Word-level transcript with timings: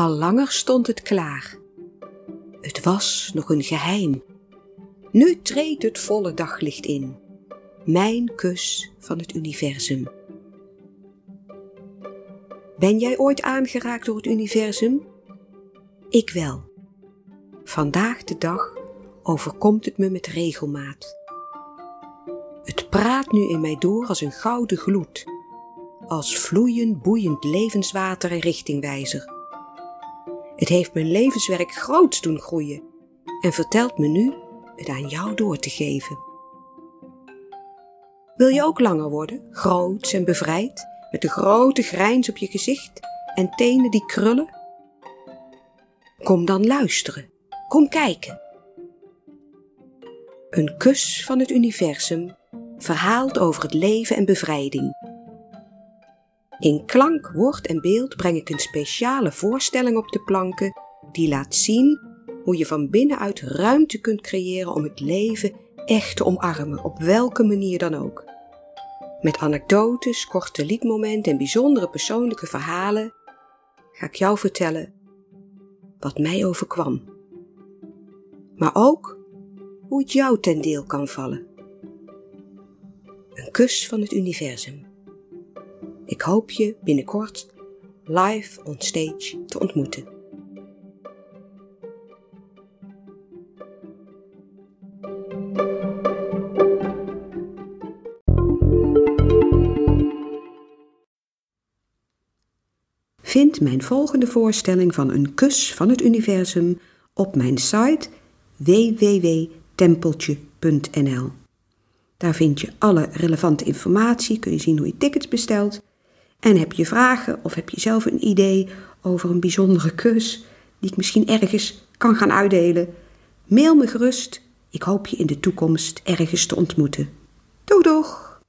Al 0.00 0.10
langer 0.10 0.50
stond 0.50 0.86
het 0.86 1.02
klaar. 1.02 1.58
Het 2.60 2.84
was 2.84 3.30
nog 3.34 3.50
een 3.50 3.62
geheim. 3.62 4.22
Nu 5.10 5.42
treedt 5.42 5.82
het 5.82 5.98
volle 5.98 6.34
daglicht 6.34 6.86
in. 6.86 7.16
Mijn 7.84 8.34
kus 8.34 8.92
van 8.98 9.18
het 9.18 9.34
universum. 9.34 10.08
Ben 12.78 12.98
jij 12.98 13.18
ooit 13.18 13.42
aangeraakt 13.42 14.06
door 14.06 14.16
het 14.16 14.26
universum? 14.26 15.06
Ik 16.08 16.30
wel. 16.30 16.62
Vandaag 17.64 18.24
de 18.24 18.38
dag 18.38 18.76
overkomt 19.22 19.84
het 19.84 19.98
me 19.98 20.10
met 20.10 20.26
regelmaat. 20.26 21.16
Het 22.64 22.90
praat 22.90 23.32
nu 23.32 23.48
in 23.48 23.60
mij 23.60 23.76
door 23.78 24.06
als 24.06 24.20
een 24.20 24.32
gouden 24.32 24.78
gloed, 24.78 25.24
als 26.06 26.38
vloeiend, 26.38 27.02
boeiend 27.02 27.44
levenswater 27.44 28.30
en 28.30 28.40
richtingwijzer. 28.40 29.39
Het 30.60 30.68
heeft 30.68 30.94
mijn 30.94 31.10
levenswerk 31.10 31.72
groots 31.72 32.20
doen 32.20 32.40
groeien 32.40 32.82
en 33.40 33.52
vertelt 33.52 33.98
me 33.98 34.06
nu 34.06 34.34
het 34.76 34.88
aan 34.88 35.08
jou 35.08 35.34
door 35.34 35.58
te 35.58 35.70
geven. 35.70 36.18
Wil 38.36 38.48
je 38.48 38.64
ook 38.64 38.80
langer 38.80 39.10
worden, 39.10 39.46
groots 39.50 40.12
en 40.12 40.24
bevrijd, 40.24 40.86
met 41.10 41.24
een 41.24 41.30
grote 41.30 41.82
grijns 41.82 42.28
op 42.28 42.36
je 42.36 42.46
gezicht 42.46 43.00
en 43.34 43.50
tenen 43.50 43.90
die 43.90 44.06
krullen? 44.06 44.48
Kom 46.22 46.44
dan 46.44 46.66
luisteren, 46.66 47.30
kom 47.68 47.88
kijken. 47.88 48.40
Een 50.50 50.74
kus 50.78 51.24
van 51.24 51.38
het 51.38 51.50
universum 51.50 52.36
verhaalt 52.78 53.38
over 53.38 53.62
het 53.62 53.74
leven 53.74 54.16
en 54.16 54.24
bevrijding. 54.24 54.99
In 56.60 56.84
klank, 56.86 57.30
woord 57.34 57.66
en 57.66 57.80
beeld 57.80 58.16
breng 58.16 58.36
ik 58.36 58.48
een 58.48 58.58
speciale 58.58 59.32
voorstelling 59.32 59.96
op 59.96 60.08
de 60.08 60.22
planken 60.22 60.72
die 61.12 61.28
laat 61.28 61.54
zien 61.54 62.00
hoe 62.44 62.56
je 62.56 62.66
van 62.66 62.90
binnenuit 62.90 63.40
ruimte 63.40 64.00
kunt 64.00 64.20
creëren 64.20 64.74
om 64.74 64.82
het 64.82 65.00
leven 65.00 65.52
echt 65.84 66.16
te 66.16 66.24
omarmen, 66.24 66.84
op 66.84 66.98
welke 66.98 67.42
manier 67.44 67.78
dan 67.78 67.94
ook. 67.94 68.24
Met 69.20 69.38
anekdotes, 69.38 70.26
korte 70.26 70.64
liedmomenten 70.64 71.32
en 71.32 71.38
bijzondere 71.38 71.88
persoonlijke 71.88 72.46
verhalen 72.46 73.14
ga 73.92 74.06
ik 74.06 74.14
jou 74.14 74.38
vertellen 74.38 74.92
wat 75.98 76.18
mij 76.18 76.46
overkwam. 76.46 77.04
Maar 78.56 78.70
ook 78.74 79.18
hoe 79.88 80.00
het 80.00 80.12
jou 80.12 80.40
ten 80.40 80.60
deel 80.60 80.84
kan 80.84 81.08
vallen. 81.08 81.46
Een 83.34 83.50
kus 83.50 83.88
van 83.88 84.00
het 84.00 84.12
universum. 84.12 84.89
Ik 86.10 86.20
hoop 86.20 86.50
je 86.50 86.76
binnenkort 86.82 87.46
live 88.04 88.64
on 88.64 88.74
stage 88.78 89.44
te 89.46 89.60
ontmoeten. 89.60 90.04
Vind 103.22 103.60
mijn 103.60 103.82
volgende 103.82 104.26
voorstelling 104.26 104.94
van 104.94 105.10
Een 105.10 105.34
kus 105.34 105.74
van 105.74 105.88
het 105.88 106.02
universum 106.02 106.80
op 107.14 107.36
mijn 107.36 107.58
site 107.58 108.08
www.tempeltje.nl. 108.56 111.30
Daar 112.16 112.34
vind 112.34 112.60
je 112.60 112.72
alle 112.78 113.08
relevante 113.12 113.64
informatie, 113.64 114.38
kun 114.38 114.52
je 114.52 114.58
zien 114.58 114.78
hoe 114.78 114.86
je 114.86 114.96
tickets 114.96 115.28
bestelt. 115.28 115.88
En 116.40 116.56
heb 116.56 116.72
je 116.72 116.86
vragen 116.86 117.38
of 117.42 117.54
heb 117.54 117.68
je 117.70 117.80
zelf 117.80 118.04
een 118.04 118.26
idee 118.26 118.68
over 119.02 119.30
een 119.30 119.40
bijzondere 119.40 119.94
kus 119.94 120.44
die 120.78 120.90
ik 120.90 120.96
misschien 120.96 121.28
ergens 121.28 121.86
kan 121.96 122.14
gaan 122.14 122.32
uitdelen? 122.32 122.94
Mail 123.46 123.74
me 123.74 123.86
gerust. 123.86 124.40
Ik 124.70 124.82
hoop 124.82 125.06
je 125.06 125.16
in 125.16 125.26
de 125.26 125.40
toekomst 125.40 126.00
ergens 126.04 126.46
te 126.46 126.56
ontmoeten. 126.56 127.08
Doeg 127.64 127.82
doeg! 127.82 128.39